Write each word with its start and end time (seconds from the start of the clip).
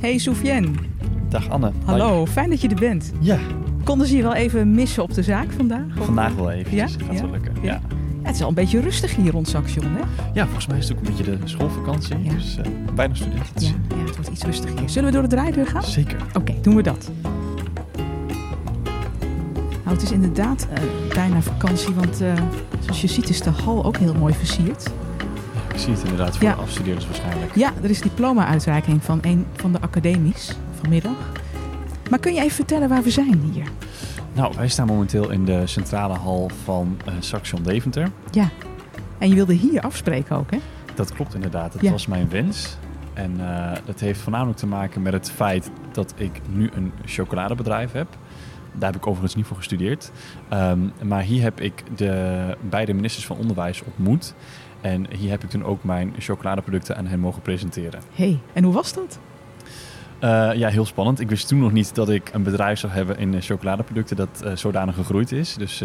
Hey 0.00 0.18
Soufiane. 0.18 0.68
Dag 1.28 1.48
Anne. 1.50 1.72
Hallo, 1.84 2.26
fijn 2.26 2.50
dat 2.50 2.60
je 2.60 2.68
er 2.68 2.74
bent. 2.80 3.12
Ja. 3.20 3.38
Konden 3.84 4.06
ze 4.06 4.16
je 4.16 4.22
wel 4.22 4.34
even 4.34 4.74
missen 4.74 5.02
op 5.02 5.14
de 5.14 5.22
zaak 5.22 5.52
vandaag? 5.56 5.98
Of- 5.98 6.04
Vandaag 6.04 6.34
wel 6.34 6.50
even. 6.50 6.74
Ja? 6.76 6.86
Gaat 6.86 7.00
Ja? 7.16 7.20
wel 7.20 7.30
lukken. 7.30 7.52
Ja? 7.62 7.80
Het 8.22 8.34
is 8.34 8.42
al 8.42 8.48
een 8.48 8.54
beetje 8.54 8.80
rustig 8.80 9.16
hier 9.16 9.32
rond 9.32 9.48
Saxion, 9.48 9.84
hè? 9.84 10.00
ja, 10.34 10.44
volgens 10.44 10.66
mij 10.66 10.78
is 10.78 10.88
het 10.88 10.98
ook 10.98 11.06
een 11.06 11.14
beetje 11.16 11.38
de 11.38 11.48
schoolvakantie. 11.48 12.16
Ja. 12.22 12.32
Dus 12.32 12.56
eh, 12.56 12.64
bijna 12.94 13.14
studenten. 13.14 13.44
Ja, 13.56 13.68
ja, 13.96 14.04
het 14.04 14.14
wordt 14.16 14.30
iets 14.30 14.42
rustiger 14.44 14.78
hier. 14.78 14.88
Zullen 14.88 15.08
we 15.08 15.14
door 15.14 15.22
de 15.28 15.34
draaideur 15.34 15.66
gaan? 15.66 15.82
Zeker. 15.82 16.16
Oké, 16.34 16.54
doen 16.62 16.76
we 16.76 16.82
dat. 16.82 17.10
Nou, 19.84 19.96
het 19.96 20.02
is 20.02 20.10
inderdaad 20.12 20.68
eh, 20.74 20.82
bijna 21.14 21.40
vakantie, 21.42 21.94
want 21.94 22.20
eh, 22.20 22.32
zoals 22.80 23.00
je 23.00 23.06
ziet 23.06 23.28
is 23.28 23.40
de 23.42 23.50
hal 23.50 23.84
ook 23.84 23.96
heel 23.96 24.14
mooi 24.14 24.34
versierd. 24.34 24.90
Zie 25.80 25.92
het 25.92 26.02
inderdaad 26.02 26.36
voor 26.36 26.46
Ja. 26.48 26.54
de 26.54 26.60
afstudeerders 26.60 27.06
waarschijnlijk. 27.06 27.54
Ja, 27.54 27.72
er 27.82 27.90
is 27.90 28.00
diploma-uitreiking 28.00 29.04
van 29.04 29.18
een 29.22 29.46
van 29.52 29.72
de 29.72 29.80
academies 29.80 30.56
vanmiddag. 30.80 31.32
Maar 32.10 32.18
kun 32.18 32.34
je 32.34 32.40
even 32.40 32.50
vertellen 32.54 32.88
waar 32.88 33.02
we 33.02 33.10
zijn 33.10 33.50
hier? 33.52 33.66
Nou, 34.32 34.54
wij 34.56 34.68
staan 34.68 34.86
momenteel 34.86 35.30
in 35.30 35.44
de 35.44 35.66
centrale 35.66 36.14
hal 36.14 36.50
van 36.64 36.96
eh 37.06 37.12
Saxion 37.20 37.62
Deventer. 37.62 38.10
Ja. 38.30 38.48
En 39.18 39.28
je 39.28 39.34
wilde 39.34 39.52
hier 39.52 39.80
afspreken 39.80 40.36
ook, 40.36 40.50
hè? 40.50 40.58
Dat 40.94 41.12
klopt 41.12 41.34
inderdaad. 41.34 41.72
Dat 41.72 41.82
Ja. 41.82 41.90
was 41.90 42.06
mijn 42.06 42.28
wens. 42.28 42.76
En 43.14 43.34
eh, 43.40 43.72
dat 43.84 44.00
heeft 44.00 44.20
voornamelijk 44.20 44.58
te 44.58 44.66
maken 44.66 45.02
met 45.02 45.12
het 45.12 45.30
feit 45.30 45.70
dat 45.92 46.14
ik 46.16 46.40
nu 46.52 46.70
een 46.74 46.92
chocoladebedrijf 47.04 47.92
heb. 47.92 48.06
Daar 48.74 48.90
heb 48.92 49.00
ik 49.00 49.06
overigens 49.06 49.34
niet 49.34 49.46
voor 49.46 49.56
gestudeerd. 49.56 50.10
Ehm, 50.48 50.78
maar 51.02 51.22
hier 51.22 51.42
heb 51.42 51.60
ik 51.60 51.82
de 51.96 52.56
beide 52.68 52.92
ministers 52.92 53.26
van 53.26 53.36
Onderwijs 53.36 53.82
ontmoet. 53.84 54.34
En 54.80 55.06
hier 55.16 55.30
heb 55.30 55.42
ik 55.42 55.50
toen 55.50 55.64
ook 55.64 55.84
mijn 55.84 56.14
chocoladeproducten 56.18 56.96
aan 56.96 57.06
hen 57.06 57.20
mogen 57.20 57.42
presenteren. 57.42 58.00
hey, 58.14 58.38
en 58.52 58.64
hoe 58.64 58.72
was 58.72 58.92
dat? 58.92 59.18
Eh, 60.20 60.50
ja, 60.54 60.68
heel 60.68 60.84
spannend. 60.84 61.20
Ik 61.20 61.28
wist 61.28 61.48
toen 61.48 61.58
nog 61.58 61.72
niet 61.72 61.94
dat 61.94 62.08
ik 62.08 62.30
een 62.32 62.42
bedrijf 62.42 62.78
zou 62.78 62.92
hebben 62.92 63.18
in 63.18 63.34
eh, 63.34 63.40
chocoladeproducten 63.40 64.16
dat 64.16 64.42
eh, 64.44 64.56
zodanig 64.56 64.94
gegroeid 64.94 65.32
is. 65.32 65.54
Dus 65.54 65.84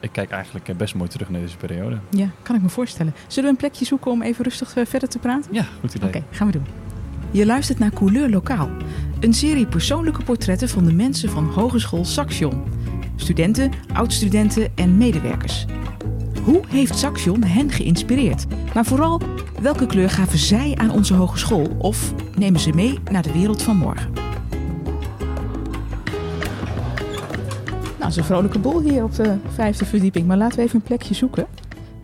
ik 0.00 0.12
kijk 0.12 0.30
eigenlijk 0.30 0.76
best 0.76 0.94
mooi 0.94 1.10
terug 1.10 1.30
naar 1.30 1.40
deze 1.40 1.56
periode. 1.56 1.98
Ja, 2.10 2.28
kan 2.42 2.56
ik 2.56 2.62
me 2.62 2.68
voorstellen. 2.68 3.14
Zullen 3.26 3.44
we 3.44 3.50
een 3.50 3.56
plekje 3.56 3.84
zoeken 3.84 4.10
om 4.10 4.22
even 4.22 4.44
rustig 4.44 4.74
verder 4.88 5.08
te 5.08 5.18
praten? 5.18 5.54
Ja, 5.54 5.64
goed 5.80 5.94
idee. 5.94 6.08
Oké, 6.08 6.22
gaan 6.30 6.46
we 6.46 6.52
doen. 6.52 6.66
Je 7.30 7.46
luistert 7.46 7.78
naar 7.78 7.90
Couleur 7.90 8.30
Lokaal. 8.30 8.70
Een 9.20 9.34
serie 9.34 9.66
persoonlijke 9.66 10.22
portretten 10.22 10.68
van 10.68 10.84
de 10.84 10.92
mensen 10.92 11.30
van 11.30 11.44
Hogeschool 11.44 12.04
Saxion. 12.04 12.64
Studenten, 13.16 13.72
oud-studenten 13.92 14.72
en 14.74 14.96
medewerkers. 14.96 15.66
Hoe 16.46 16.60
heeft 16.68 16.98
Saxion 16.98 17.42
hen 17.42 17.70
geïnspireerd? 17.70 18.46
Maar 18.74 18.84
vooral, 18.84 19.20
welke 19.60 19.86
kleur 19.86 20.10
gaven 20.10 20.38
zij 20.38 20.74
aan 20.76 20.90
onze 20.90 21.14
hogeschool? 21.14 21.66
Of 21.78 22.14
nemen 22.36 22.60
ze 22.60 22.70
mee 22.74 22.98
naar 23.10 23.22
de 23.22 23.32
wereld 23.32 23.62
van 23.62 23.76
morgen? 23.76 24.12
Nou, 27.72 27.98
het 27.98 28.10
is 28.10 28.16
een 28.16 28.24
vrolijke 28.24 28.58
boel 28.58 28.80
hier 28.80 29.02
op 29.02 29.14
de 29.14 29.36
vijfde 29.54 29.84
verdieping. 29.84 30.26
Maar 30.26 30.36
laten 30.36 30.58
we 30.58 30.64
even 30.64 30.76
een 30.76 30.82
plekje 30.82 31.14
zoeken. 31.14 31.46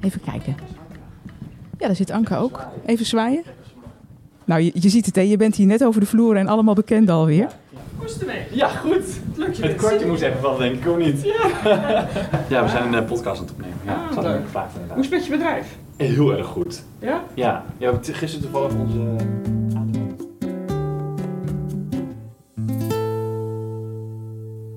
Even 0.01 0.21
kijken. 0.21 0.57
Ja, 1.79 1.87
daar 1.87 1.97
zit 1.97 2.11
Anke 2.11 2.37
ook. 2.37 2.67
Even 2.87 3.07
zwaaien. 3.07 3.43
Nou, 4.45 4.61
je, 4.61 4.71
je 4.75 4.89
ziet 4.89 5.07
het, 5.07 5.17
hè? 5.17 5.23
je 5.23 5.37
bent 5.37 5.57
hier 5.57 5.67
net 5.67 5.85
over 5.85 6.01
de 6.01 6.07
vloer 6.07 6.37
en 6.37 6.49
allemaal 6.49 6.75
bekend 6.75 7.11
alweer. 7.11 7.49
Hoe 7.97 8.07
is 8.07 8.13
het 8.13 8.21
ermee? 8.21 8.43
Ja, 8.51 8.69
goed. 8.69 9.05
Het 9.39 9.55
te 9.55 9.75
kwartje 9.77 10.07
moest 10.07 10.23
even 10.23 10.43
wel 10.43 10.57
denk 10.57 10.75
ik, 10.75 10.89
of 10.89 10.97
niet? 10.97 11.23
Ja. 11.23 11.49
ja, 12.49 12.63
we 12.63 12.69
zijn 12.69 12.93
een 12.93 13.05
podcast 13.05 13.41
aan 13.41 13.45
het 13.45 13.53
opnemen. 13.53 13.72
Ja, 13.85 13.95
Ah, 13.95 14.07
dat 14.07 14.15
had 14.15 14.25
ik 14.25 14.31
leuk. 14.31 14.39
ook 14.39 14.45
gevraagd 14.45 14.73
inderdaad. 14.75 14.97
Hoe 14.97 15.05
is 15.05 15.11
het 15.11 15.19
met 15.21 15.27
je 15.27 15.31
bedrijf? 15.33 15.79
Heel 15.97 16.37
erg 16.37 16.47
goed. 16.47 16.85
Ja? 17.01 17.09
Ja, 17.09 17.25
ja 17.35 17.65
we 17.79 17.85
hebben 17.85 18.05
gisteren 18.15 18.41
toevallig 18.51 18.75
onze... 18.75 19.17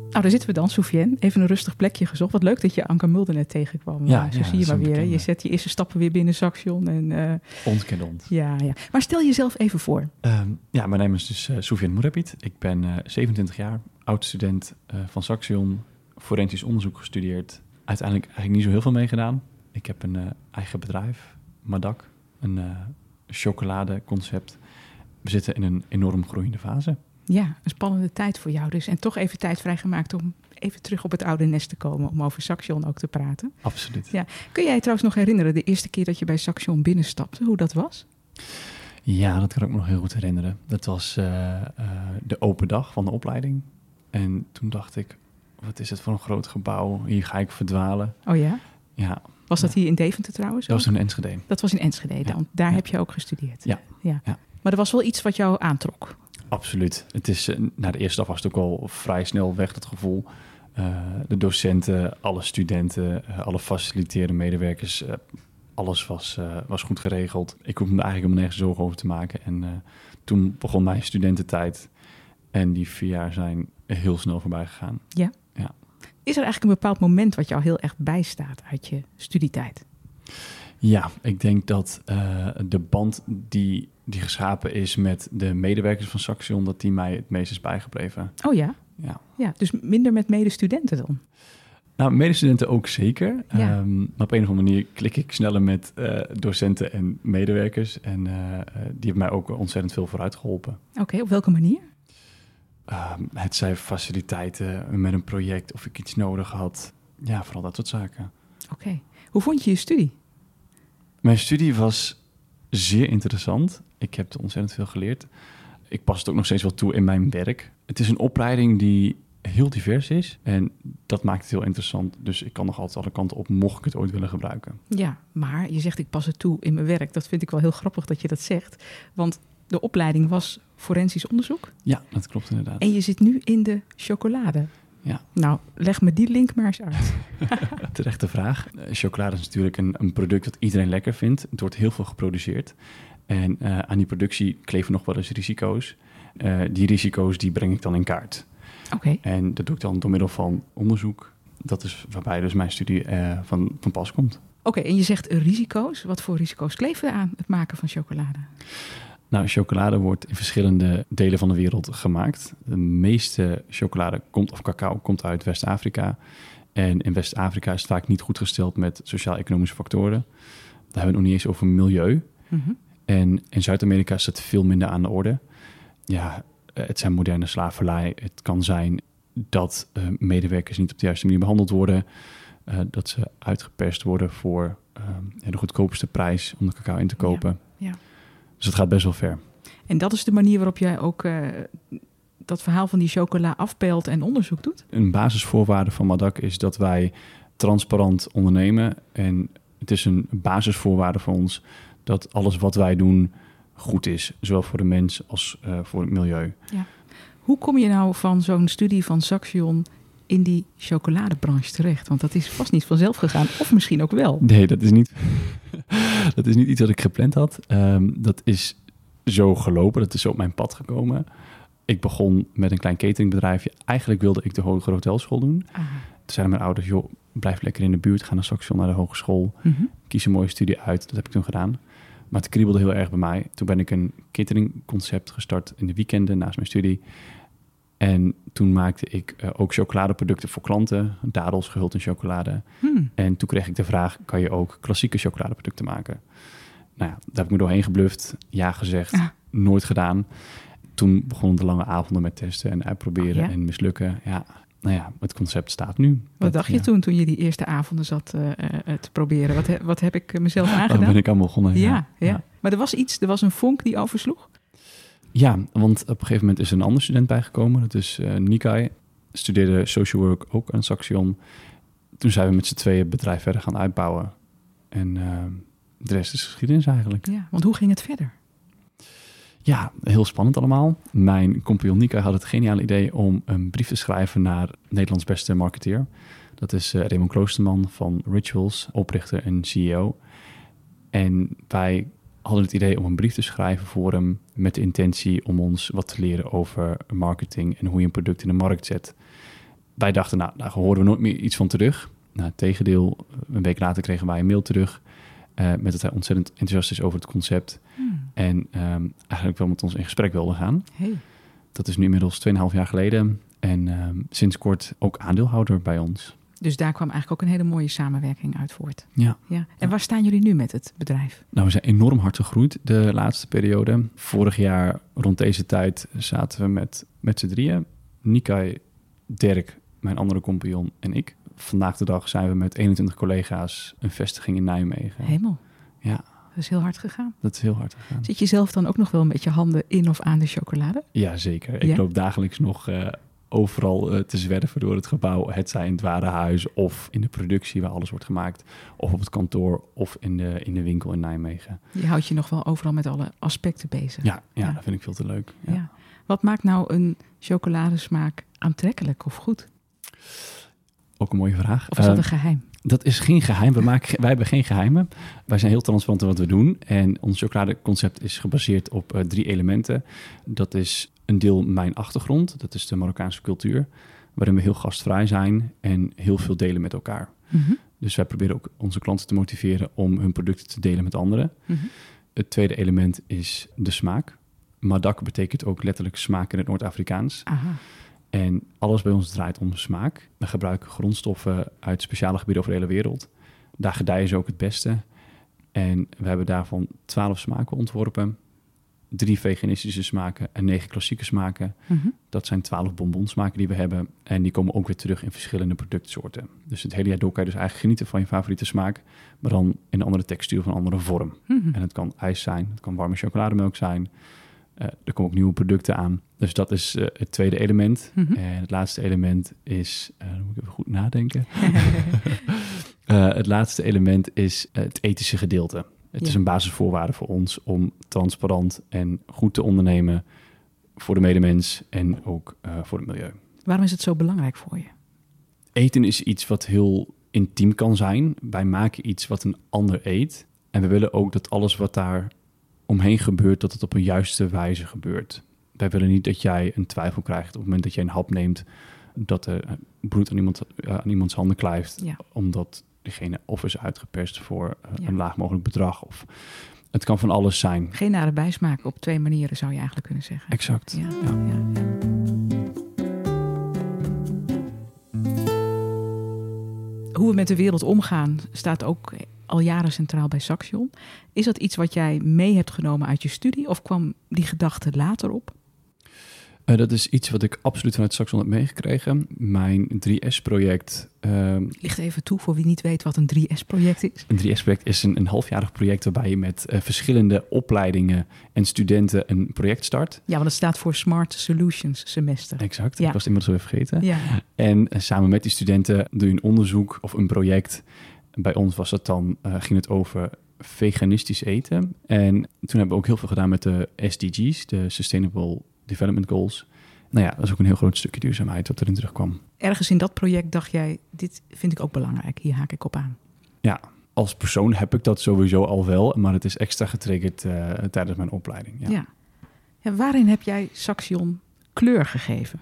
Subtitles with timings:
[0.09, 1.15] Nou, daar zitten we dan, Soufiane.
[1.19, 2.31] Even een rustig plekje gezocht.
[2.31, 4.07] Wat leuk dat je Anke Mulder net tegenkwam.
[4.07, 4.95] Ja, Eh, zo ja, zie je maar weer.
[4.95, 5.01] hè.
[5.01, 6.87] Je zet die eerste stappen weer binnen Saxion.
[6.87, 7.33] En, eh,
[7.65, 8.25] Ontkendend.
[8.29, 8.73] ja, ja.
[8.91, 10.09] Maar stel jezelf even voor.
[10.21, 12.35] Ehm, ja, mijn naam is dus uh, Soufiane Moerabiet.
[12.39, 15.81] Ik ben eh, 27 jaar, oud-student eh, van Saxion,
[16.17, 17.61] forensisch onderzoek gestudeerd.
[17.85, 19.43] Uiteindelijk eigenlijk niet zo heel veel meegedaan.
[19.71, 22.09] Ik heb een eh, eigen bedrijf, Madak,
[22.39, 22.69] een eh,
[23.27, 24.57] chocoladeconcept.
[25.21, 26.97] We zitten in een enorm groeiende fase.
[27.25, 28.87] Ja, een spannende tijd voor jou dus.
[28.87, 32.09] En toch even tijd vrijgemaakt om even terug op het oude nest te komen.
[32.09, 33.53] Om over Saxion ook te praten.
[33.61, 34.07] Absoluut.
[34.07, 34.25] Ja.
[34.51, 37.43] Kun jij je trouwens nog herinneren de eerste keer dat je bij Saxion binnenstapte?
[37.43, 38.05] Hoe dat was?
[39.03, 40.57] Ja, dat kan ik me nog heel goed herinneren.
[40.67, 41.61] Dat was eh,
[42.23, 43.61] de open dag van de opleiding.
[44.09, 45.17] En toen dacht ik,
[45.65, 47.05] wat is het voor een groot gebouw?
[47.05, 48.13] Hier ga ik verdwalen.
[48.25, 48.59] Oh ja?
[48.93, 50.65] Ja, Was dat hier in Deventer trouwens?
[50.67, 51.37] dat was toen Enschede.
[51.47, 52.13] Dat was in Enschede.
[52.17, 52.23] Ja.
[52.23, 52.47] Dan.
[52.51, 52.75] Daar Ja.
[52.75, 53.63] heb je ook gestudeerd.
[53.63, 53.79] Ja.
[54.01, 54.21] ja.
[54.25, 54.37] Ja.
[54.61, 56.15] Maar er was wel iets wat jou aantrok.
[56.47, 57.05] Absoluut.
[57.11, 59.85] Het is, eh, na de eerste dag was het ook al vrij snel weg, dat
[59.85, 60.23] gevoel.
[60.73, 65.03] Eh, de docenten, alle studenten, eh, alle faciliterende medewerkers,
[65.73, 67.55] alles was, was goed geregeld.
[67.61, 69.39] Ik hoefde me eigenlijk helemaal nergens zorgen over te maken.
[69.43, 69.83] En
[70.23, 71.89] toen begon mijn studententijd.
[72.51, 74.99] En die vier jaar zijn heel snel voorbij gegaan.
[76.25, 79.85] Is er eigenlijk een bepaald moment wat jou heel erg bijstaat uit je studietijd?
[80.77, 86.19] Ja, ik denk dat eh, de band die, die geschapen is met de medewerkers van
[86.19, 88.31] Saxion, dat die mij het meest is bijgebleven.
[88.45, 88.75] Oh ja?
[88.95, 89.21] Ja.
[89.37, 91.19] Ja, dus minder met medestudenten dan?
[91.95, 93.43] Nou, medestudenten ook zeker.
[93.49, 93.77] Ja.
[93.77, 98.01] Ehm, maar op een of andere manier klik ik sneller met eh, docenten en medewerkers.
[98.01, 98.33] En eh,
[98.73, 100.79] die hebben mij ook ontzettend veel vooruit geholpen.
[101.01, 101.79] Oké, op welke manier?
[102.85, 106.93] Ehm, het zijn faciliteiten met een project of ik iets nodig had.
[107.23, 108.31] Ja, vooral dat soort zaken.
[108.71, 108.99] Oké.
[109.29, 110.11] Hoe vond je je studie?
[111.21, 112.21] Mijn studie was
[112.69, 113.81] zeer interessant.
[113.97, 115.27] Ik heb er ontzettend veel geleerd.
[115.87, 117.71] Ik pas het ook nog steeds wel toe in mijn werk.
[117.85, 120.39] Het is een opleiding die heel divers is.
[120.43, 120.71] En
[121.05, 122.15] dat maakt het heel interessant.
[122.19, 124.79] Dus ik kan nog altijd alle kanten op, mocht ik het ooit willen gebruiken.
[124.87, 127.13] Ja, maar je zegt ik pas het toe in mijn werk.
[127.13, 128.83] Dat vind ik wel heel grappig dat je dat zegt.
[129.13, 131.71] Want de opleiding was forensisch onderzoek.
[131.83, 132.81] Ja, dat klopt inderdaad.
[132.81, 134.65] En je zit nu in de chocolade.
[135.01, 135.21] Ja.
[135.33, 137.13] Nou, leg me die link maar eens uit.
[137.93, 138.67] Terechte vraag.
[138.75, 141.47] Eh, chocolade is natuurlijk een, een product dat iedereen lekker vindt.
[141.49, 142.73] Het wordt heel veel geproduceerd.
[143.25, 145.95] En eh, aan die productie kleven nog wel eens risico's.
[146.37, 148.45] Eh, die risico's die breng ik dan in kaart.
[148.93, 149.17] Oké.
[149.21, 151.31] En dat doe ik dan door middel van onderzoek.
[151.57, 154.39] Dat is waarbij dus mijn studie eh, van, van pas komt.
[154.63, 156.03] Oké, en je zegt risico's.
[156.03, 158.39] Wat voor risico's kleven er aan het maken van chocolade?
[159.27, 162.53] Nou, chocolade wordt in verschillende delen van de wereld gemaakt.
[162.65, 166.17] De meeste chocolade komt, of cacao komt uit West-Afrika.
[166.73, 170.25] En in West-Afrika is het vaak niet goed gesteld met sociaal-economische factoren.
[170.27, 170.43] Daar
[170.77, 172.21] hebben we het nog niet eens over milieu.
[172.47, 172.71] Mhm.
[173.05, 175.39] En in Zuid-Amerika is het veel minder aan de orde.
[176.05, 176.43] Ja,
[176.73, 178.13] eh, het zijn moderne slavernij.
[178.15, 179.01] Het kan zijn
[179.33, 182.05] dat uh, medewerkers niet op de juiste manier behandeld worden.
[182.65, 185.03] Uh, dat ze uitgeperst worden voor uh,
[185.51, 187.59] de goedkoopste prijs om de cacao in te kopen.
[187.77, 187.95] Ja, ja.
[188.57, 189.37] Dus het gaat best wel ver.
[189.85, 191.47] En dat is de manier waarop jij ook uh,
[192.37, 194.85] dat verhaal van die chocola afpelt en onderzoek doet?
[194.89, 197.11] Een basisvoorwaarde van Madak is dat wij
[197.55, 198.95] transparant ondernemen.
[199.11, 199.49] En
[199.79, 201.63] het is een basisvoorwaarde voor ons
[202.03, 203.33] dat alles wat wij doen
[203.73, 204.31] goed is.
[204.41, 206.53] Zowel voor de mens als uh, voor het milieu.
[206.71, 206.85] Ja.
[207.39, 209.85] Hoe kom je nou van zo'n studie van Saxion
[210.25, 212.07] in die chocoladebranche terecht?
[212.07, 214.37] Want dat is vast niet vanzelf gegaan, of misschien ook wel.
[214.41, 215.11] Nee, dat is niet,
[216.35, 217.59] dat is niet iets wat ik gepland had.
[217.67, 218.75] Um, dat is
[219.25, 221.25] zo gelopen, dat is zo op mijn pad gekomen.
[221.85, 223.71] Ik begon met een klein cateringbedrijfje.
[223.85, 225.67] Eigenlijk wilde ik de hogere hotelschool doen.
[225.71, 225.85] Aha.
[226.25, 228.23] Toen zeiden mijn ouders, joh, blijf lekker in de buurt.
[228.23, 229.53] Ga naar Saxion, naar de hogeschool.
[229.61, 229.89] Mm -hmm.
[230.07, 231.07] Kies een mooie studie uit.
[231.07, 231.79] Dat heb ik toen gedaan.
[232.29, 233.47] Maar het kriebelde heel erg bij mij.
[233.53, 237.01] Toen ben ik een cateringconcept gestart in de weekenden naast mijn studie.
[238.13, 241.15] En toen maakte ik uh, ook chocoladeproducten voor klanten.
[241.21, 242.61] Dadels gehuld in chocolade.
[242.79, 243.09] Hmm.
[243.15, 246.19] En toen kreeg ik de vraag, kan je ook klassieke chocoladeproducten maken?
[246.95, 248.35] Nou ja, daar heb ik me doorheen gebluft.
[248.49, 249.25] Ja gezegd, Ah.
[249.49, 250.25] nooit gedaan.
[250.93, 253.53] Toen begonnen de lange avonden met testen en uitproberen Oh, ja?
[253.53, 254.19] en mislukken.
[254.25, 254.45] Ja,
[254.81, 256.09] nou ja, het concept staat nu.
[256.09, 256.81] Wat Dat- dacht je ja.
[256.81, 259.55] toen, toen je die eerste avonden zat uh, uh, te proberen?
[259.55, 261.05] Wat, he, wat heb ik mezelf Oh, aangedaan?
[261.05, 261.77] ben ik aan begonnen.
[261.77, 262.41] ja, ja, ja.
[262.59, 264.49] Maar er was iets, er was een vonk die oversloeg.
[265.37, 267.81] Ja, want op een gegeven moment is er een ander student bijgekomen.
[267.81, 268.89] Dat is uh, Nikai.
[269.31, 271.37] Studeerde social work ook aan Saxion.
[272.17, 274.33] Toen zijn we met z'n tweeën het bedrijf verder gaan uitbouwen.
[274.89, 275.43] En uh,
[275.97, 277.27] de rest is geschiedenis eigenlijk.
[277.27, 278.33] Ja, want hoe ging het verder?
[279.61, 280.99] Ja, heel spannend allemaal.
[281.11, 285.53] Mijn compagnon Nikai had het geniale idee om een brief te schrijven naar Nederlands beste
[285.53, 286.05] marketeer.
[286.53, 290.17] Dat is uh, Raymond Kloosterman van Rituals, oprichter en CEO.
[291.09, 292.07] En wij
[292.45, 295.89] hadden het idee om een brief te schrijven voor hem met de intentie om ons
[295.89, 299.15] wat te leren over marketing en hoe je een product in de markt zet.
[299.93, 302.09] Wij dachten, nou, daar horen we nooit meer iets van terug.
[302.31, 303.17] Nou, tegendeel,
[303.53, 305.01] een week later kregen wij een mail terug
[305.55, 307.79] uh, met dat hij ontzettend enthousiast is over het concept.
[307.95, 308.29] Hmm.
[308.33, 310.83] En um, eigenlijk wel met ons in gesprek wilde gaan.
[310.93, 311.17] Hey.
[311.71, 313.41] Dat is nu inmiddels 2,5 jaar geleden.
[313.59, 316.35] En um, sinds kort ook aandeelhouder bij ons.
[316.59, 319.07] Dus daar kwam eigenlijk ook een hele mooie samenwerking uit voort.
[319.13, 319.37] Ja.
[319.47, 319.55] ja.
[319.57, 319.87] En ja.
[319.87, 321.43] waar staan jullie nu met het bedrijf?
[321.49, 324.07] Nou, we zijn enorm hard gegroeid de laatste periode.
[324.15, 327.85] Vorig jaar rond deze tijd zaten we met, met z'n drieën.
[328.21, 328.77] Nikai,
[329.25, 331.35] Dirk, mijn andere compagnon en ik.
[331.55, 335.23] Vandaag de dag zijn we met 21 collega's een vestiging in Nijmegen.
[335.25, 335.57] Hemel.
[335.99, 336.23] Ja.
[336.49, 337.33] Dat is heel hard gegaan.
[337.41, 338.25] Dat is heel hard gegaan.
[338.25, 341.03] Zit je zelf dan ook nog wel met je handen in of aan de chocolade?
[341.11, 341.73] Ja, zeker.
[341.73, 341.95] Ik Ja?
[341.95, 343.07] loop dagelijks nog uh,
[343.55, 345.49] overal uh, te zwerven door het gebouw.
[345.49, 348.63] Het zij in het warenhuis of in de productie waar alles wordt gemaakt.
[348.95, 351.79] Of op het kantoor of in de, in de winkel in Nijmegen.
[351.91, 354.23] Je houdt je nog wel overal met alle aspecten bezig.
[354.23, 354.71] Ja, ja, Ja.
[354.73, 355.53] dat vind ik veel te leuk.
[355.67, 355.73] Ja.
[355.73, 355.89] Ja.
[356.25, 359.67] Wat maakt nou een chocoladesmaak aantrekkelijk of goed?
[361.17, 361.89] Ook een mooie vraag.
[361.89, 362.63] Of is dat Uh, een geheim?
[362.87, 363.73] Dat is geen geheim.
[363.73, 365.09] We maken, wij hebben geen geheimen.
[365.45, 366.77] Wij zijn heel transparant in wat we doen.
[366.87, 370.03] En ons chocoladeconcept is gebaseerd op uh, drie elementen.
[370.45, 372.59] Dat is een deel mijn achtergrond.
[372.59, 373.87] Dat is de Marokkaanse cultuur.
[374.33, 377.29] Waarin we heel gastvrij zijn en heel veel delen met elkaar.
[377.49, 377.71] Mhm.
[377.97, 381.51] Dus wij proberen ook onze klanten te motiveren om hun producten te delen met anderen.
[381.65, 381.85] Mhm.
[382.33, 384.37] Het tweede element is de smaak.
[384.79, 387.43] Madak betekent ook letterlijk smaak in het Noord-Afrikaans.
[388.35, 390.29] En alles bij ons draait om smaak.
[390.37, 393.29] We gebruiken grondstoffen uit speciale gebieden over de hele wereld.
[393.77, 394.97] Daar gedijen ze ook het beste.
[395.71, 398.37] En we hebben daarvan twaalf smaken ontworpen.
[399.09, 401.75] Drie veganistische smaken en negen klassieke smaken.
[401.85, 402.07] Mhm.
[402.29, 404.07] Dat zijn twaalf bonbonsmaken die we hebben.
[404.23, 406.49] En die komen ook weer terug in verschillende productsoorten.
[406.63, 409.01] Dus het hele jaar door kan je dus eigenlijk genieten van je favoriete smaak.
[409.39, 411.33] Maar dan in een andere textuur of een andere vorm.
[411.47, 411.73] Mhm.
[411.73, 414.09] En het kan ijs zijn, het kan warme chocolademelk zijn.
[414.81, 416.21] Uh, er komen ook nieuwe producten aan.
[416.37, 418.11] Dus dat is uh, het tweede element.
[418.15, 418.33] Mhm.
[418.33, 421.45] En het laatste element is, uh, dan moet ik even goed nadenken.
[423.35, 425.77] Het laatste element is het ethische gedeelte.
[426.11, 426.27] Het Ja.
[426.27, 430.23] is een basisvoorwaarde voor ons om transparant en goed te ondernemen
[430.95, 433.31] voor de medemens en ook voor het milieu.
[433.63, 434.85] Waarom is het zo belangrijk voor je?
[435.73, 438.35] Eten is iets wat heel intiem kan zijn.
[438.49, 440.47] Wij maken iets wat een ander eet.
[440.71, 442.27] En we willen ook dat alles wat daar
[442.85, 445.43] omheen gebeurt, dat het op een juiste wijze gebeurt.
[445.71, 448.29] Wij willen niet dat jij een twijfel krijgt op het moment dat jij een hap
[448.31, 448.63] neemt,
[449.13, 452.17] dat er bloed aan, iemand, uh, aan iemands handen klijft, Ja.
[452.33, 455.07] omdat diegene of is uitgeperst voor uh, Ja.
[455.07, 456.03] een laag mogelijk bedrag.
[456.03, 456.25] Of
[456.91, 457.87] het kan van alles zijn.
[457.91, 460.51] Geen nare bijsmaak op twee manieren zou je eigenlijk kunnen zeggen.
[460.51, 460.95] Exact.
[460.97, 461.07] Ja.
[461.23, 461.83] ja, ja.
[467.13, 469.13] Hoe we met de wereld omgaan staat ook
[469.45, 470.89] al jaren centraal bij Saxion.
[471.33, 474.89] Is dat iets wat jij mee hebt genomen uit je studie of kwam die gedachte
[474.91, 475.53] later op?
[476.65, 479.25] Uh, dat is iets wat ik absoluut vanuit Saxon heb meegekregen.
[479.29, 481.09] Mijn 3S-project.
[481.21, 484.25] Uh, Licht even toe voor wie niet weet wat een 3S-project is.
[484.27, 489.23] Een 3S-project is een, een halfjarig project waarbij je met uh, verschillende opleidingen en studenten
[489.27, 490.21] een project start.
[490.25, 492.61] Ja, want het staat voor Smart Solutions Semester.
[492.61, 493.07] Exact, ja.
[493.07, 494.01] ik was het inmiddels even vergeten.
[494.01, 494.17] Ja.
[494.55, 497.83] En uh, samen met die studenten doe je een onderzoek of een project.
[498.35, 501.95] Bij ons was dat dan, ging het over veganistisch eten.
[502.05, 506.67] En toen hebben we ook heel veel gedaan met de SDG's, de Sustainable Development Goals.
[507.09, 509.39] Nou ja, dat is ook een heel groot stukje duurzaamheid wat erin terugkwam.
[509.57, 512.95] Ergens in dat project dacht jij, dit vind ik ook belangrijk, hier haak ik op
[512.95, 513.17] aan.
[513.61, 513.79] Ja,
[514.13, 518.17] als persoon heb ik dat sowieso al wel, maar het is extra getriggerd uh, tijdens
[518.17, 518.75] mijn opleiding.
[518.79, 518.89] Ja.
[518.89, 519.05] ja.
[519.81, 519.93] ja.
[519.93, 521.39] waarin heb jij Saxion
[521.73, 522.59] kleur gegeven?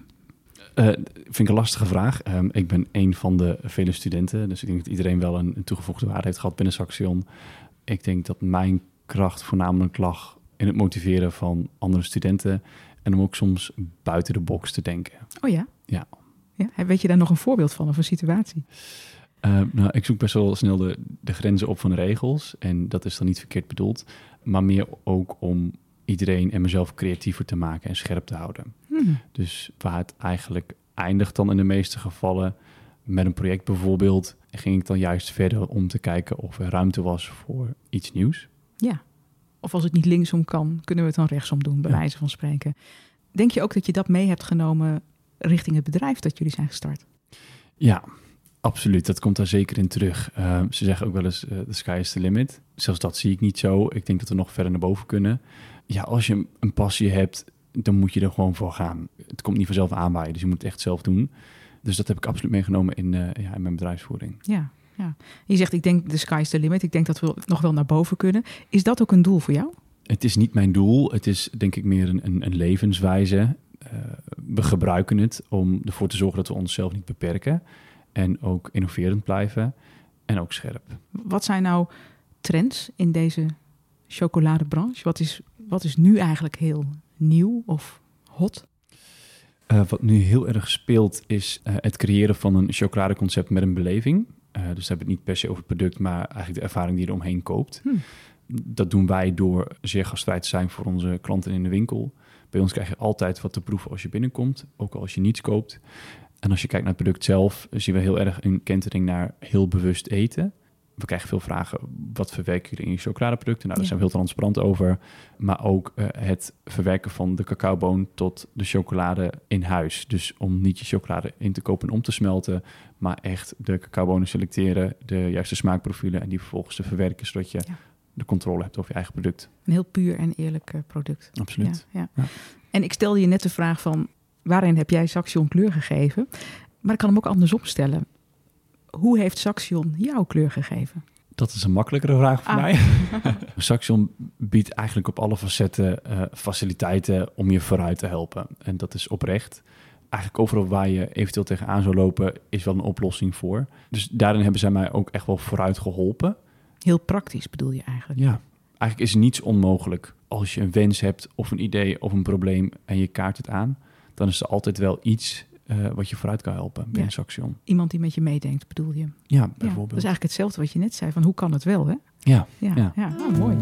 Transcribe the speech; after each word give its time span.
Uh, 0.74 0.84
vind 1.14 1.38
ik 1.38 1.48
een 1.48 1.54
lastige 1.54 1.86
vraag. 1.86 2.20
Um, 2.34 2.48
ik 2.52 2.68
ben 2.68 2.86
een 2.92 3.14
van 3.14 3.36
de 3.36 3.58
vele 3.62 3.92
studenten, 3.92 4.48
dus 4.48 4.62
ik 4.62 4.68
denk 4.68 4.78
dat 4.78 4.88
iedereen 4.88 5.18
wel 5.18 5.38
een, 5.38 5.52
een 5.56 5.64
toegevoegde 5.64 6.06
waarde 6.06 6.26
heeft 6.26 6.38
gehad 6.38 6.56
binnen 6.56 6.74
Saxion. 6.74 7.26
Ik 7.84 8.04
denk 8.04 8.26
dat 8.26 8.40
mijn 8.40 8.82
kracht 9.06 9.42
voornamelijk 9.42 9.98
lag 9.98 10.38
in 10.56 10.66
het 10.66 10.76
motiveren 10.76 11.32
van 11.32 11.68
andere 11.78 12.02
studenten 12.02 12.62
en 13.02 13.14
om 13.14 13.20
ook 13.20 13.34
soms 13.34 13.72
buiten 14.02 14.34
de 14.34 14.40
box 14.40 14.72
te 14.72 14.82
denken. 14.82 15.18
Oh 15.40 15.50
ja? 15.50 15.66
Ja. 15.84 16.06
ja. 16.54 16.86
Weet 16.86 17.00
je 17.00 17.08
daar 17.08 17.16
nog 17.16 17.30
een 17.30 17.36
voorbeeld 17.36 17.72
van 17.72 17.88
of 17.88 17.96
een 17.96 18.04
situatie? 18.04 18.64
Uh, 19.46 19.60
nou, 19.72 19.88
ik 19.90 20.04
zoek 20.04 20.18
best 20.18 20.34
wel 20.34 20.54
snel 20.54 20.76
de, 20.76 20.96
de 21.20 21.32
grenzen 21.32 21.68
op 21.68 21.78
van 21.78 21.90
de 21.90 21.96
regels. 21.96 22.54
En 22.58 22.88
dat 22.88 23.04
is 23.04 23.16
dan 23.16 23.26
niet 23.26 23.38
verkeerd 23.38 23.66
bedoeld. 23.66 24.04
Maar 24.42 24.64
meer 24.64 24.86
ook 25.04 25.36
om 25.38 25.72
iedereen 26.04 26.50
en 26.50 26.60
mezelf 26.60 26.94
creatiever 26.94 27.44
te 27.44 27.56
maken 27.56 27.88
en 27.88 27.96
scherp 27.96 28.26
te 28.26 28.34
houden. 28.34 28.64
Hmm. 28.98 29.18
Dus 29.32 29.70
waar 29.78 29.96
het 29.96 30.14
eigenlijk 30.18 30.74
eindigt 30.94 31.36
dan 31.36 31.50
in 31.50 31.56
de 31.56 31.64
meeste 31.64 31.98
gevallen 31.98 32.54
met 33.02 33.26
een 33.26 33.34
project 33.34 33.64
bijvoorbeeld, 33.64 34.36
ging 34.50 34.80
ik 34.80 34.86
dan 34.86 34.98
juist 34.98 35.30
verder 35.30 35.66
om 35.66 35.88
te 35.88 35.98
kijken 35.98 36.38
of 36.38 36.58
er 36.58 36.68
ruimte 36.68 37.02
was 37.02 37.28
voor 37.28 37.74
iets 37.88 38.12
nieuws. 38.12 38.48
Ja. 38.76 39.02
Of 39.60 39.74
als 39.74 39.82
het 39.82 39.92
niet 39.92 40.04
linksom 40.04 40.44
kan, 40.44 40.80
kunnen 40.84 41.04
we 41.04 41.10
het 41.10 41.18
dan 41.18 41.28
rechtsom 41.28 41.62
doen, 41.62 41.80
bij 41.80 41.90
wijze 41.90 42.18
van 42.18 42.28
spreken. 42.28 42.74
Denk 43.32 43.50
je 43.50 43.62
ook 43.62 43.74
dat 43.74 43.86
je 43.86 43.92
dat 43.92 44.08
mee 44.08 44.28
hebt 44.28 44.42
genomen 44.42 45.02
richting 45.38 45.76
het 45.76 45.84
bedrijf 45.84 46.18
dat 46.18 46.38
jullie 46.38 46.52
zijn 46.52 46.68
gestart? 46.68 47.04
Ja, 47.76 48.04
absoluut. 48.60 49.06
Dat 49.06 49.20
komt 49.20 49.36
daar 49.36 49.46
zeker 49.46 49.78
in 49.78 49.88
terug. 49.88 50.30
Uh, 50.38 50.62
ze 50.70 50.84
zeggen 50.84 51.06
ook 51.06 51.12
wel 51.12 51.24
eens, 51.24 51.40
de 51.40 51.64
uh, 51.68 51.74
sky 51.74 51.96
is 52.00 52.12
the 52.12 52.20
limit. 52.20 52.60
Zelfs 52.74 53.00
dat 53.00 53.16
zie 53.16 53.32
ik 53.32 53.40
niet 53.40 53.58
zo. 53.58 53.86
Ik 53.92 54.06
denk 54.06 54.18
dat 54.18 54.28
we 54.28 54.34
nog 54.34 54.52
verder 54.52 54.72
naar 54.72 54.80
boven 54.80 55.06
kunnen. 55.06 55.40
Ja, 55.86 56.02
als 56.02 56.26
je 56.26 56.46
een 56.60 56.72
passie 56.72 57.10
hebt, 57.10 57.44
dan 57.82 57.94
moet 57.94 58.12
je 58.12 58.20
er 58.20 58.30
gewoon 58.30 58.54
voor 58.54 58.72
gaan. 58.72 59.08
Het 59.26 59.42
komt 59.42 59.56
niet 59.56 59.66
vanzelf 59.66 59.92
aanwaaien, 59.92 60.32
dus 60.32 60.42
je 60.42 60.48
moet 60.48 60.62
het 60.62 60.72
echt 60.72 60.80
zelf 60.80 61.02
doen. 61.02 61.30
Dus 61.82 61.96
dat 61.96 62.08
heb 62.08 62.16
ik 62.16 62.26
absoluut 62.26 62.50
meegenomen 62.50 62.94
in, 62.94 63.12
uh, 63.12 63.32
ja, 63.32 63.54
in 63.54 63.62
mijn 63.62 63.76
bedrijfsvoering. 63.76 64.36
Ja, 64.40 64.70
ja. 64.96 65.16
Je 65.46 65.56
zegt, 65.56 65.72
ik 65.72 65.82
denk 65.82 66.10
de 66.10 66.16
sky 66.16 66.38
is 66.40 66.48
the 66.48 66.58
limit. 66.58 66.82
Ik 66.82 66.92
denk 66.92 67.06
dat 67.06 67.20
we 67.20 67.34
nog 67.46 67.60
wel 67.60 67.72
naar 67.72 67.86
boven 67.86 68.16
kunnen. 68.16 68.42
Is 68.68 68.82
dat 68.82 69.02
ook 69.02 69.12
een 69.12 69.22
doel 69.22 69.38
voor 69.38 69.54
jou? 69.54 69.72
Het 70.02 70.24
is 70.24 70.36
niet 70.36 70.54
mijn 70.54 70.72
doel. 70.72 71.10
Het 71.10 71.26
is 71.26 71.50
denk 71.56 71.76
ik 71.76 71.84
meer 71.84 72.08
een, 72.08 72.26
een, 72.26 72.46
een 72.46 72.56
levenswijze. 72.56 73.56
Uh, 73.84 73.90
we 74.46 74.62
gebruiken 74.62 75.18
het 75.18 75.42
om 75.48 75.80
ervoor 75.84 76.08
te 76.08 76.16
zorgen 76.16 76.36
dat 76.36 76.48
we 76.48 76.54
onszelf 76.54 76.92
niet 76.92 77.04
beperken. 77.04 77.62
En 78.12 78.42
ook 78.42 78.68
innoverend 78.72 79.24
blijven. 79.24 79.74
En 80.24 80.40
ook 80.40 80.52
scherp. 80.52 80.82
Wat 81.10 81.44
zijn 81.44 81.62
nou 81.62 81.86
trends 82.40 82.90
in 82.96 83.12
deze 83.12 83.46
chocoladebranche? 84.06 85.04
Wat 85.04 85.20
is, 85.20 85.40
wat 85.68 85.84
is 85.84 85.96
nu 85.96 86.18
eigenlijk 86.18 86.56
heel 86.56 86.84
nieuw 87.16 87.62
of 87.66 88.00
hot? 88.30 88.66
Uh, 89.72 89.86
wat 89.86 90.02
nu 90.02 90.16
heel 90.16 90.48
erg 90.48 90.70
speelt 90.70 91.22
is 91.26 91.60
uh, 91.64 91.74
het 91.76 91.96
creëren 91.96 92.34
van 92.34 92.54
een 92.54 92.72
chocoladeconcept 92.72 93.50
met 93.50 93.62
een 93.62 93.74
beleving. 93.74 94.26
Uh, 94.56 94.62
dus 94.74 94.88
we 94.88 94.88
hebben 94.88 95.06
het 95.06 95.16
niet 95.16 95.24
per 95.24 95.36
se 95.36 95.48
over 95.48 95.64
het 95.66 95.76
product, 95.76 95.98
maar 95.98 96.24
eigenlijk 96.24 96.54
de 96.54 96.60
ervaring 96.60 96.96
die 96.96 97.06
je 97.06 97.12
eromheen 97.12 97.42
koopt. 97.42 97.80
Hmm. 97.82 98.00
Dat 98.46 98.90
doen 98.90 99.06
wij 99.06 99.34
door 99.34 99.76
zeer 99.80 100.04
gastvrij 100.04 100.40
te 100.40 100.48
zijn 100.48 100.70
voor 100.70 100.84
onze 100.84 101.18
klanten 101.20 101.52
in 101.52 101.62
de 101.62 101.68
winkel. 101.68 102.14
Bij 102.50 102.60
ons 102.60 102.72
krijg 102.72 102.88
je 102.88 102.96
altijd 102.96 103.40
wat 103.40 103.52
te 103.52 103.60
proeven 103.60 103.90
als 103.90 104.02
je 104.02 104.08
binnenkomt, 104.08 104.66
ook 104.76 104.94
als 104.94 105.14
je 105.14 105.20
niets 105.20 105.40
koopt. 105.40 105.80
En 106.40 106.50
als 106.50 106.62
je 106.62 106.68
kijkt 106.68 106.84
naar 106.84 106.94
het 106.94 107.02
product 107.02 107.24
zelf, 107.24 107.68
zien 107.70 107.94
we 107.94 108.00
heel 108.00 108.20
erg 108.20 108.44
een 108.44 108.62
kentering 108.62 109.04
naar 109.04 109.34
heel 109.38 109.68
bewust 109.68 110.06
eten. 110.06 110.52
We 110.94 111.04
krijgen 111.06 111.28
veel 111.28 111.40
vragen, 111.40 111.78
wat 112.12 112.30
verwerken 112.32 112.70
jullie 112.70 112.84
in 112.86 112.90
je 112.92 112.98
chocoladeproducten? 112.98 113.68
Nou, 113.68 113.80
daar 113.80 113.90
Ja. 113.90 113.96
zijn 113.96 113.98
we 113.98 114.04
heel 114.06 114.14
transparant 114.18 114.58
over. 114.58 114.98
Maar 115.36 115.64
ook 115.64 115.92
eh, 115.94 116.06
het 116.18 116.54
verwerken 116.64 117.10
van 117.10 117.34
de 117.36 117.44
cacaoboon 117.44 118.08
tot 118.14 118.46
de 118.52 118.64
chocolade 118.64 119.32
in 119.48 119.62
huis. 119.62 120.06
Dus 120.06 120.34
om 120.38 120.60
niet 120.60 120.78
je 120.78 120.84
chocolade 120.84 121.32
in 121.38 121.52
te 121.52 121.60
kopen 121.60 121.88
en 121.88 121.94
om 121.94 122.02
te 122.02 122.12
smelten, 122.12 122.62
maar 122.98 123.18
echt 123.22 123.54
de 123.58 123.78
cacaobonen 123.78 124.28
selecteren, 124.28 124.94
de 125.04 125.16
juiste 125.30 125.54
smaakprofielen 125.56 126.20
en 126.20 126.28
die 126.28 126.38
vervolgens 126.40 126.76
te 126.76 126.82
verwerken, 126.82 127.26
zodat 127.26 127.50
je 127.50 127.60
Ja. 127.66 127.74
de 128.12 128.24
controle 128.24 128.62
hebt 128.62 128.76
over 128.78 128.88
je 128.90 128.94
eigen 128.96 129.12
product. 129.12 129.48
Een 129.64 129.72
heel 129.72 129.84
puur 129.84 130.18
en 130.18 130.32
eerlijk 130.36 130.70
eh, 130.72 130.80
product. 130.86 131.30
Absoluut. 131.40 131.86
Ja. 131.90 132.08
En 132.70 132.82
ik 132.82 132.92
stelde 132.92 133.20
je 133.20 133.26
net 133.26 133.42
de 133.42 133.50
vraag 133.50 133.80
van 133.80 134.08
waarin 134.42 134.76
heb 134.76 134.90
jij 134.90 135.06
Saxion 135.06 135.48
kleur 135.48 135.72
gegeven? 135.72 136.28
Maar 136.80 136.92
ik 136.92 136.98
kan 136.98 137.08
hem 137.08 137.18
ook 137.18 137.26
andersom 137.26 137.60
stellen. 137.64 138.06
Hoe 138.98 139.18
heeft 139.18 139.38
Saxion 139.38 139.94
jouw 139.96 140.24
kleur 140.24 140.50
gegeven? 140.50 141.04
Dat 141.34 141.52
is 141.52 141.64
een 141.64 141.72
makkelijkere 141.72 142.16
vraag 142.16 142.42
voor 142.42 142.52
Ah. 142.54 142.60
mij. 142.60 142.78
Saxion 143.56 144.10
biedt 144.36 144.72
eigenlijk 144.72 145.08
op 145.08 145.18
alle 145.18 145.36
facetten 145.36 146.04
eh, 146.04 146.22
faciliteiten 146.32 147.28
om 147.36 147.50
je 147.50 147.60
vooruit 147.60 147.98
te 147.98 148.06
helpen. 148.06 148.46
En 148.58 148.76
dat 148.76 148.94
is 148.94 149.08
oprecht. 149.08 149.62
Eigenlijk 150.08 150.42
overal 150.42 150.66
waar 150.66 150.88
je 150.88 151.12
eventueel 151.12 151.44
tegenaan 151.44 151.82
zou 151.82 151.94
lopen, 151.94 152.32
is 152.48 152.64
wel 152.64 152.74
een 152.74 152.80
oplossing 152.80 153.36
voor. 153.36 153.66
Dus 153.90 154.08
daarin 154.08 154.42
hebben 154.42 154.60
zij 154.60 154.70
mij 154.70 154.92
ook 154.92 155.10
echt 155.10 155.26
wel 155.26 155.36
vooruit 155.36 155.78
geholpen. 155.78 156.36
Heel 156.78 156.98
praktisch 157.00 157.50
bedoel 157.50 157.70
je 157.70 157.82
eigenlijk. 157.82 158.20
Ja, 158.20 158.40
eigenlijk 158.78 159.10
is 159.10 159.14
niets 159.20 159.40
onmogelijk. 159.40 160.14
Als 160.28 160.54
je 160.54 160.60
een 160.60 160.72
wens 160.72 161.00
hebt 161.00 161.28
of 161.34 161.50
een 161.50 161.62
idee 161.62 162.02
of 162.02 162.12
een 162.12 162.22
probleem 162.22 162.68
en 162.84 162.96
je 162.98 163.06
kaart 163.06 163.36
het 163.36 163.48
aan, 163.48 163.78
dan 164.14 164.28
is 164.28 164.40
er 164.40 164.46
altijd 164.46 164.78
wel 164.78 164.98
iets 165.02 165.44
eh, 165.66 165.90
wat 165.94 166.08
je 166.08 166.16
vooruit 166.16 166.42
kan 166.42 166.52
helpen 166.54 166.84
binnen 166.84 167.02
Ja. 167.02 167.08
Saxion. 167.10 167.56
Iemand 167.64 167.90
die 167.90 168.00
met 168.00 168.14
je 168.14 168.20
meedenkt, 168.20 168.68
bedoel 168.68 168.92
je. 168.92 168.98
Ja, 169.00 169.12
Ja, 169.26 169.40
dat 169.40 169.56
bijvoorbeeld. 169.56 169.98
is 169.98 170.04
eigenlijk 170.04 170.22
hetzelfde 170.22 170.60
wat 170.60 170.70
je 170.70 170.78
net 170.78 170.94
zei, 170.94 171.12
van 171.12 171.22
hoe 171.22 171.34
kan 171.34 171.52
het 171.52 171.64
wel, 171.64 171.86
hè? 171.86 171.94
Ja, 172.18 172.46
Ja, 172.58 172.72
ja. 172.74 172.92
Ja. 172.96 173.16
Oh, 173.18 173.38
mooi. 173.38 173.56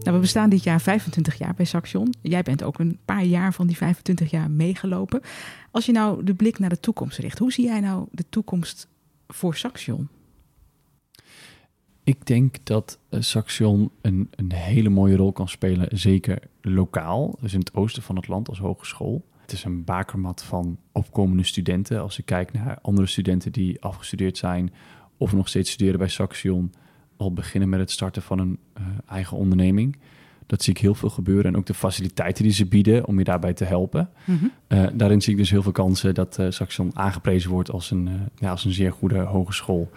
Nou, 0.00 0.16
we 0.16 0.22
bestaan 0.22 0.50
dit 0.50 0.62
jaar 0.62 0.80
25 0.80 1.34
jaar 1.38 1.54
bij 1.54 1.64
Saxion. 1.64 2.14
Jij 2.20 2.42
bent 2.42 2.62
ook 2.62 2.78
een 2.78 2.98
paar 3.04 3.24
jaar 3.24 3.52
van 3.54 3.66
die 3.66 3.76
25 3.76 4.30
jaar 4.30 4.50
meegelopen. 4.50 5.20
Als 5.70 5.86
je 5.86 5.92
nou 5.92 6.24
de 6.24 6.34
blik 6.34 6.58
naar 6.58 6.68
de 6.68 6.80
toekomst 6.80 7.18
richt, 7.18 7.38
hoe 7.38 7.52
zie 7.52 7.64
jij 7.64 7.80
nou 7.80 8.06
de 8.10 8.24
toekomst 8.28 8.88
voor 9.28 9.56
Saxion? 9.56 10.08
Ik 12.04 12.26
denk 12.26 12.56
dat 12.62 12.98
eh, 13.08 13.20
Saxion 13.20 13.90
een, 14.00 14.28
een 14.30 14.52
hele 14.52 14.88
mooie 14.88 15.16
rol 15.16 15.32
kan 15.32 15.48
spelen, 15.48 15.88
zeker 15.90 16.38
lokaal, 16.60 17.38
dus 17.40 17.52
in 17.52 17.58
het 17.58 17.74
oosten 17.74 18.02
van 18.02 18.16
het 18.16 18.28
land 18.28 18.48
als 18.48 18.58
hogeschool. 18.58 19.24
Het 19.40 19.52
is 19.52 19.64
een 19.64 19.84
bakermat 19.84 20.42
van 20.42 20.78
opkomende 20.92 21.44
studenten. 21.44 22.02
Als 22.02 22.18
ik 22.18 22.26
kijk 22.26 22.52
naar 22.52 22.78
andere 22.82 23.06
studenten 23.06 23.52
die 23.52 23.82
afgestudeerd 23.82 24.36
zijn 24.36 24.72
of 25.16 25.32
nog 25.32 25.48
steeds 25.48 25.70
studeren 25.70 25.98
bij 25.98 26.08
Saxion, 26.08 26.72
al 27.16 27.32
beginnen 27.32 27.68
met 27.68 27.80
het 27.80 27.90
starten 27.90 28.22
van 28.22 28.38
een 28.38 28.58
eh, 28.72 28.82
eigen 29.06 29.36
onderneming. 29.36 29.96
Dat 30.46 30.62
zie 30.62 30.72
ik 30.74 30.80
heel 30.80 30.94
veel 30.94 31.10
gebeuren 31.10 31.52
en 31.52 31.56
ook 31.56 31.66
de 31.66 31.74
faciliteiten 31.74 32.44
die 32.44 32.52
ze 32.52 32.66
bieden 32.66 33.06
om 33.06 33.18
je 33.18 33.24
daarbij 33.24 33.52
te 33.52 33.64
helpen. 33.64 34.10
Eh, 34.66 34.86
daarin 34.94 35.22
zie 35.22 35.32
ik 35.32 35.38
dus 35.38 35.50
heel 35.50 35.62
veel 35.62 35.72
kansen 35.72 36.14
dat 36.14 36.38
Saxion 36.48 36.96
aangeprezen 36.96 37.50
wordt 37.50 37.70
als 37.70 37.90
een, 37.90 38.08
ja, 38.36 38.50
als 38.50 38.64
een 38.64 38.72
zeer 38.72 38.92
goede 38.92 39.18
hogeschool. 39.18 39.90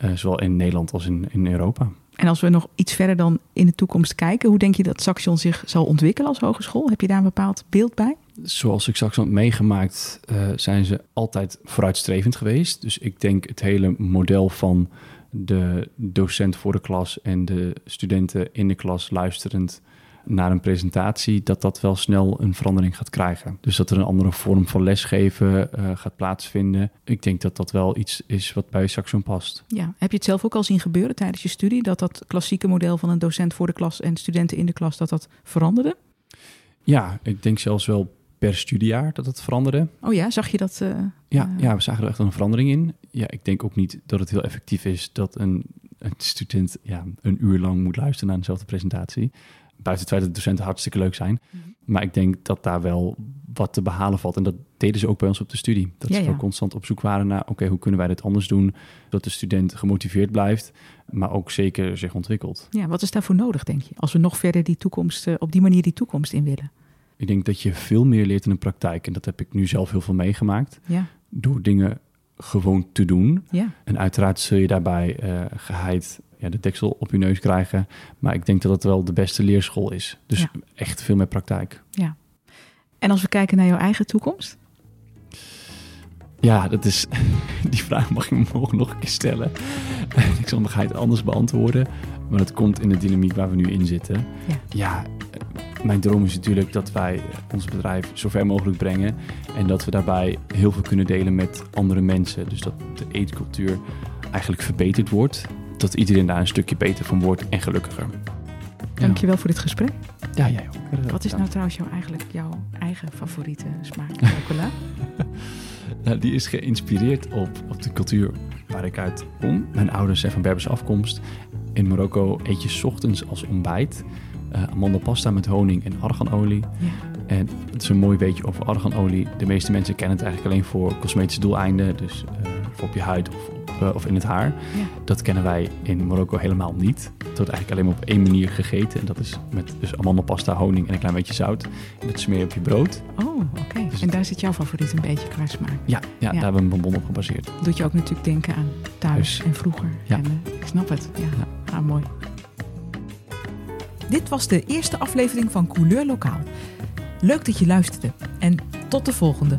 Eh, 0.00 0.10
zowel 0.14 0.40
in 0.40 0.56
Nederland 0.56 0.92
als 0.92 1.06
in, 1.06 1.26
in 1.30 1.46
Europa. 1.46 1.88
En 2.14 2.28
als 2.28 2.40
we 2.40 2.48
nog 2.48 2.68
iets 2.74 2.94
verder 2.94 3.16
dan 3.16 3.38
in 3.52 3.66
de 3.66 3.74
toekomst 3.74 4.14
kijken, 4.14 4.48
hoe 4.48 4.58
denk 4.58 4.74
je 4.74 4.82
dat 4.82 5.02
Saxion 5.02 5.38
zich 5.38 5.62
zal 5.66 5.84
ontwikkelen 5.84 6.28
als 6.28 6.38
hogeschool? 6.38 6.88
Heb 6.88 7.00
je 7.00 7.06
daar 7.06 7.16
een 7.16 7.22
bepaald 7.22 7.64
beeld 7.68 7.94
bij? 7.94 8.16
Zoals 8.42 8.88
ik 8.88 8.96
Saxion 8.96 9.24
heb 9.24 9.34
meegemaakt, 9.34 10.20
eh, 10.24 10.48
zijn 10.56 10.84
ze 10.84 11.00
altijd 11.12 11.58
vooruitstrevend 11.64 12.36
geweest. 12.36 12.80
Dus 12.80 12.98
ik 12.98 13.20
denk 13.20 13.48
het 13.48 13.60
hele 13.60 13.94
model 13.98 14.48
van 14.48 14.88
de 15.30 15.88
docent 15.94 16.56
voor 16.56 16.72
de 16.72 16.80
klas 16.80 17.20
en 17.22 17.44
de 17.44 17.72
studenten 17.84 18.48
in 18.52 18.68
de 18.68 18.74
klas 18.74 19.10
luisterend 19.10 19.82
naar 20.24 20.50
een 20.50 20.60
presentatie, 20.60 21.42
dat 21.42 21.60
dat 21.60 21.80
wel 21.80 21.96
snel 21.96 22.40
een 22.40 22.54
verandering 22.54 22.96
gaat 22.96 23.10
krijgen. 23.10 23.58
Dus 23.60 23.76
dat 23.76 23.90
er 23.90 23.96
een 23.96 24.04
andere 24.04 24.32
vorm 24.32 24.68
van 24.68 24.82
lesgeven 24.82 25.70
uh, 25.78 25.90
gaat 25.94 26.16
plaatsvinden. 26.16 26.90
Ik 27.04 27.22
denk 27.22 27.40
dat 27.40 27.56
dat 27.56 27.70
wel 27.70 27.96
iets 27.96 28.22
is 28.26 28.52
wat 28.52 28.70
bij 28.70 28.86
Saxon 28.86 29.22
past. 29.22 29.64
Ja, 29.66 29.94
heb 29.98 30.10
je 30.10 30.16
het 30.16 30.24
zelf 30.24 30.44
ook 30.44 30.54
al 30.54 30.64
zien 30.64 30.80
gebeuren 30.80 31.14
tijdens 31.14 31.42
je 31.42 31.48
studie? 31.48 31.82
Dat 31.82 31.98
dat 31.98 32.24
klassieke 32.26 32.68
model 32.68 32.98
van 32.98 33.08
een 33.08 33.18
docent 33.18 33.54
voor 33.54 33.66
de 33.66 33.72
klas 33.72 34.00
en 34.00 34.16
studenten 34.16 34.56
in 34.56 34.66
de 34.66 34.72
klas, 34.72 34.96
dat 34.96 35.08
dat 35.08 35.28
veranderde? 35.42 35.96
Ja, 36.82 37.18
ik 37.22 37.42
denk 37.42 37.58
zelfs 37.58 37.86
wel 37.86 38.18
per 38.38 38.54
studiejaar 38.54 39.12
dat 39.12 39.26
het 39.26 39.40
veranderde. 39.40 39.88
Oh 40.00 40.14
ja, 40.14 40.30
zag 40.30 40.48
je 40.48 40.56
dat? 40.56 40.80
Uh, 40.82 40.88
ja, 41.28 41.50
uh... 41.54 41.62
ja, 41.62 41.74
we 41.74 41.82
zagen 41.82 42.02
er 42.02 42.08
echt 42.08 42.18
een 42.18 42.32
verandering 42.32 42.70
in. 42.70 42.94
Ja, 43.10 43.30
ik 43.30 43.44
denk 43.44 43.64
ook 43.64 43.74
niet 43.74 44.00
dat 44.06 44.20
het 44.20 44.30
heel 44.30 44.42
effectief 44.42 44.84
is 44.84 45.12
dat 45.12 45.38
een, 45.38 45.64
een 45.98 46.12
student 46.16 46.76
ja, 46.82 47.04
een 47.20 47.44
uur 47.44 47.58
lang 47.58 47.82
moet 47.82 47.96
luisteren 47.96 48.28
naar 48.28 48.38
dezelfde 48.38 48.64
presentatie. 48.64 49.32
Buiten 49.82 50.04
het 50.04 50.08
feit 50.08 50.20
dat 50.20 50.30
de 50.30 50.36
docenten 50.36 50.64
hartstikke 50.64 50.98
leuk 50.98 51.14
zijn. 51.14 51.40
Mhm. 51.50 51.62
Maar 51.84 52.02
ik 52.02 52.14
denk 52.14 52.36
dat 52.42 52.62
daar 52.62 52.80
wel 52.80 53.16
wat 53.54 53.72
te 53.72 53.82
behalen 53.82 54.18
valt. 54.18 54.36
En 54.36 54.42
dat 54.42 54.54
deden 54.76 55.00
ze 55.00 55.08
ook 55.08 55.18
bij 55.18 55.28
ons 55.28 55.40
op 55.40 55.48
de 55.48 55.56
studie. 55.56 55.92
Dat 55.98 56.12
ze 56.12 56.22
ja. 56.22 56.34
constant 56.34 56.74
op 56.74 56.84
zoek 56.84 57.00
waren 57.00 57.26
naar, 57.26 57.42
oké, 57.46 57.66
hoe 57.66 57.78
kunnen 57.78 58.00
wij 58.00 58.08
dit 58.08 58.22
anders 58.22 58.48
doen? 58.48 58.74
Dat 59.08 59.24
de 59.24 59.30
student 59.30 59.74
gemotiveerd 59.74 60.30
blijft, 60.30 60.72
maar 61.10 61.32
ook 61.32 61.50
zeker 61.50 61.98
zich 61.98 62.14
ontwikkelt. 62.14 62.66
Ja, 62.70 62.86
wat 62.86 63.02
is 63.02 63.10
daarvoor 63.10 63.34
nodig, 63.34 63.64
denk 63.64 63.82
je? 63.82 63.94
Als 63.96 64.12
we 64.12 64.18
nog 64.18 64.36
verder 64.36 64.62
die 64.62 64.76
toekomst, 64.76 65.26
uh, 65.26 65.34
op 65.38 65.52
die 65.52 65.60
manier 65.60 65.82
die 65.82 65.92
toekomst 65.92 66.32
in 66.32 66.44
willen? 66.44 66.70
Ik 67.16 67.26
denk 67.26 67.44
dat 67.44 67.60
je 67.60 67.74
veel 67.74 68.04
meer 68.04 68.26
leert 68.26 68.44
in 68.44 68.50
de 68.50 68.56
praktijk. 68.56 69.06
En 69.06 69.12
dat 69.12 69.24
heb 69.24 69.40
ik 69.40 69.52
nu 69.52 69.66
zelf 69.66 69.90
heel 69.90 70.00
veel 70.00 70.14
meegemaakt. 70.14 70.80
Ja. 70.86 71.06
Door 71.28 71.62
dingen 71.62 72.00
gewoon 72.42 72.86
te 72.92 73.04
doen. 73.04 73.46
Ja. 73.50 73.72
En 73.84 73.98
uiteraard 73.98 74.40
zul 74.40 74.58
je 74.58 74.66
daarbij 74.66 75.16
uh, 75.22 75.40
geheid 75.56 76.20
ja, 76.36 76.48
de 76.48 76.60
deksel 76.60 76.96
op 76.98 77.10
je 77.10 77.18
neus 77.18 77.38
krijgen. 77.38 77.88
Maar 78.18 78.34
ik 78.34 78.46
denk 78.46 78.62
dat 78.62 78.72
het 78.72 78.84
wel 78.84 79.04
de 79.04 79.12
beste 79.12 79.42
leerschool 79.42 79.92
is. 79.92 80.18
Dus 80.26 80.46
echt 80.74 81.02
veel 81.02 81.16
meer 81.16 81.26
praktijk. 81.26 81.82
Ja. 81.90 82.16
En 82.98 83.10
als 83.10 83.22
we 83.22 83.28
kijken 83.28 83.56
naar 83.56 83.66
jouw 83.66 83.78
eigen 83.78 84.06
toekomst? 84.06 84.58
Ja, 86.40 86.68
dat 86.68 86.84
is, 86.84 87.06
die 87.70 87.82
vraag 87.82 88.10
mag 88.10 88.28
je 88.28 88.34
me 88.34 88.44
morgen 88.52 88.78
nog 88.78 88.90
een 88.90 88.98
keer 88.98 89.08
stellen. 89.08 89.50
ik 90.40 90.48
zal 90.48 90.58
hem 90.58 90.66
geheid 90.66 90.94
anders 90.94 91.24
beantwoorden. 91.24 91.86
Maar 92.28 92.38
dat 92.38 92.52
komt 92.52 92.80
in 92.80 92.88
de 92.88 92.98
dynamiek 92.98 93.32
waar 93.32 93.50
we 93.50 93.56
nu 93.56 93.70
in 93.70 93.86
zitten. 93.86 94.26
Ja. 94.46 94.56
ja, 94.68 95.02
mijn 95.82 96.00
droom 96.00 96.24
is 96.24 96.34
natuurlijk 96.34 96.72
dat 96.72 96.92
wij 96.92 97.20
ons 97.52 97.64
bedrijf 97.64 98.10
zo 98.12 98.28
ver 98.28 98.46
mogelijk 98.46 98.78
brengen. 98.78 99.16
En 99.56 99.66
dat 99.66 99.84
we 99.84 99.90
daarbij 99.90 100.38
heel 100.54 100.72
veel 100.72 100.82
kunnen 100.82 101.06
delen 101.06 101.34
met 101.34 101.62
andere 101.74 102.00
mensen. 102.00 102.48
Dus 102.48 102.60
dat 102.60 102.74
de 102.94 103.06
eetcultuur 103.12 103.78
eigenlijk 104.30 104.62
verbeterd 104.62 105.08
wordt. 105.08 105.46
Dat 105.76 105.94
iedereen 105.94 106.26
daar 106.26 106.40
een 106.40 106.46
stukje 106.46 106.76
beter 106.76 107.04
van 107.04 107.20
wordt 107.20 107.48
en 107.48 107.60
gelukkiger. 107.60 108.06
Dankjewel 108.94 109.34
ja. 109.34 109.40
voor 109.40 109.50
dit 109.50 109.58
gesprek. 109.58 109.90
Ja, 110.34 110.48
jij 110.50 110.68
ook. 110.68 111.10
Wat 111.10 111.24
is 111.24 111.32
nou 111.32 111.48
trouwens 111.48 111.76
jouw, 111.76 111.88
eigenlijk 111.92 112.24
jouw 112.32 112.50
eigen 112.78 113.08
favoriete 113.14 113.66
smaak 113.80 114.10
chocola? 114.20 114.68
nou, 116.04 116.18
die 116.18 116.34
is 116.34 116.46
geïnspireerd 116.46 117.28
op, 117.32 117.50
op 117.68 117.82
de 117.82 117.92
cultuur 117.92 118.30
waar 118.68 118.84
ik 118.84 118.98
uit 118.98 119.24
kom. 119.40 119.66
Mijn 119.74 119.90
ouders 119.90 120.20
zijn 120.20 120.32
van 120.32 120.42
Berberse 120.42 120.68
afkomst. 120.68 121.20
In 121.72 121.88
Marokko 121.88 122.40
eet 122.42 122.62
je 122.62 122.86
ochtends 122.86 123.28
als 123.28 123.46
ontbijt 123.46 124.04
uh, 124.56 124.62
amandelpasta 124.62 125.30
met 125.30 125.46
honing 125.46 125.84
en 125.84 125.92
arganolie. 126.00 126.60
Ja. 126.60 126.88
En 127.26 127.48
het 127.72 127.82
is 127.82 127.88
een 127.88 127.96
mooi 127.96 128.18
weetje 128.18 128.44
over 128.44 128.64
arganolie. 128.64 129.26
De 129.38 129.46
meeste 129.46 129.72
mensen 129.72 129.94
kennen 129.94 130.16
het 130.16 130.26
eigenlijk 130.26 130.54
alleen 130.54 130.64
voor 130.70 130.98
cosmetische 130.98 131.40
doeleinden. 131.40 131.96
Dus 131.96 132.24
uh, 132.24 132.50
voor 132.72 132.88
op 132.88 132.94
je 132.94 133.00
huid 133.00 133.28
of, 133.28 133.50
uh, 133.82 133.94
of 133.94 134.06
in 134.06 134.14
het 134.14 134.22
haar. 134.22 134.46
Ja. 134.46 134.84
Dat 135.04 135.22
kennen 135.22 135.42
wij 135.42 135.68
in 135.82 136.06
Marokko 136.06 136.36
helemaal 136.36 136.74
niet. 136.76 137.12
Het 137.18 137.38
wordt 137.38 137.50
eigenlijk 137.52 137.70
alleen 137.70 137.84
maar 137.84 137.94
op 137.94 138.04
één 138.04 138.22
manier 138.22 138.48
gegeten. 138.48 139.00
En 139.00 139.06
dat 139.06 139.18
is 139.18 139.38
met 139.50 139.74
dus 139.80 139.96
amandelpasta, 139.96 140.54
honing 140.54 140.86
en 140.88 140.92
een 140.92 140.98
klein 140.98 141.14
beetje 141.14 141.34
zout. 141.34 141.64
En 142.00 142.06
dat 142.06 142.20
smeer 142.20 142.38
je 142.38 142.44
op 142.44 142.52
je 142.52 142.60
brood. 142.60 143.02
Oh, 143.24 143.36
oké. 143.36 143.88
Dus 143.90 144.02
en 144.02 144.10
daar 144.10 144.24
zit 144.24 144.40
jouw 144.40 144.52
favoriet 144.52 144.92
een 144.92 145.00
beetje 145.00 145.28
qua 145.28 145.46
smaak? 145.46 145.78
Ja, 145.84 146.00
ja, 146.18 146.32
daar 146.32 146.42
hebben 146.42 146.54
we 146.54 146.60
een 146.60 146.68
bonbon 146.68 146.94
op 146.94 147.04
gebaseerd. 147.04 147.50
Doet 147.62 147.76
je 147.76 147.84
ook 147.84 147.92
natuurlijk 147.92 148.24
denken 148.24 148.54
aan 148.54 148.68
thuis 148.98 149.42
en 149.44 149.54
vroeger. 149.54 149.88
Ja. 150.04 150.16
En, 150.16 150.42
ik 150.44 150.66
snap 150.66 150.88
het. 150.88 151.08
Ja, 151.14 151.22
ja. 151.22 151.74
Ah, 151.76 151.84
mooi. 151.84 152.02
Dit 154.08 154.28
was 154.28 154.48
de 154.48 154.64
eerste 154.64 154.98
aflevering 154.98 155.50
van 155.50 155.66
Couleur 155.66 156.06
Lokaal. 156.06 156.38
Leuk 157.20 157.44
dat 157.44 157.58
je 157.58 157.66
luisterde 157.66 158.12
en 158.38 158.56
tot 158.88 159.04
de 159.04 159.12
volgende. 159.12 159.58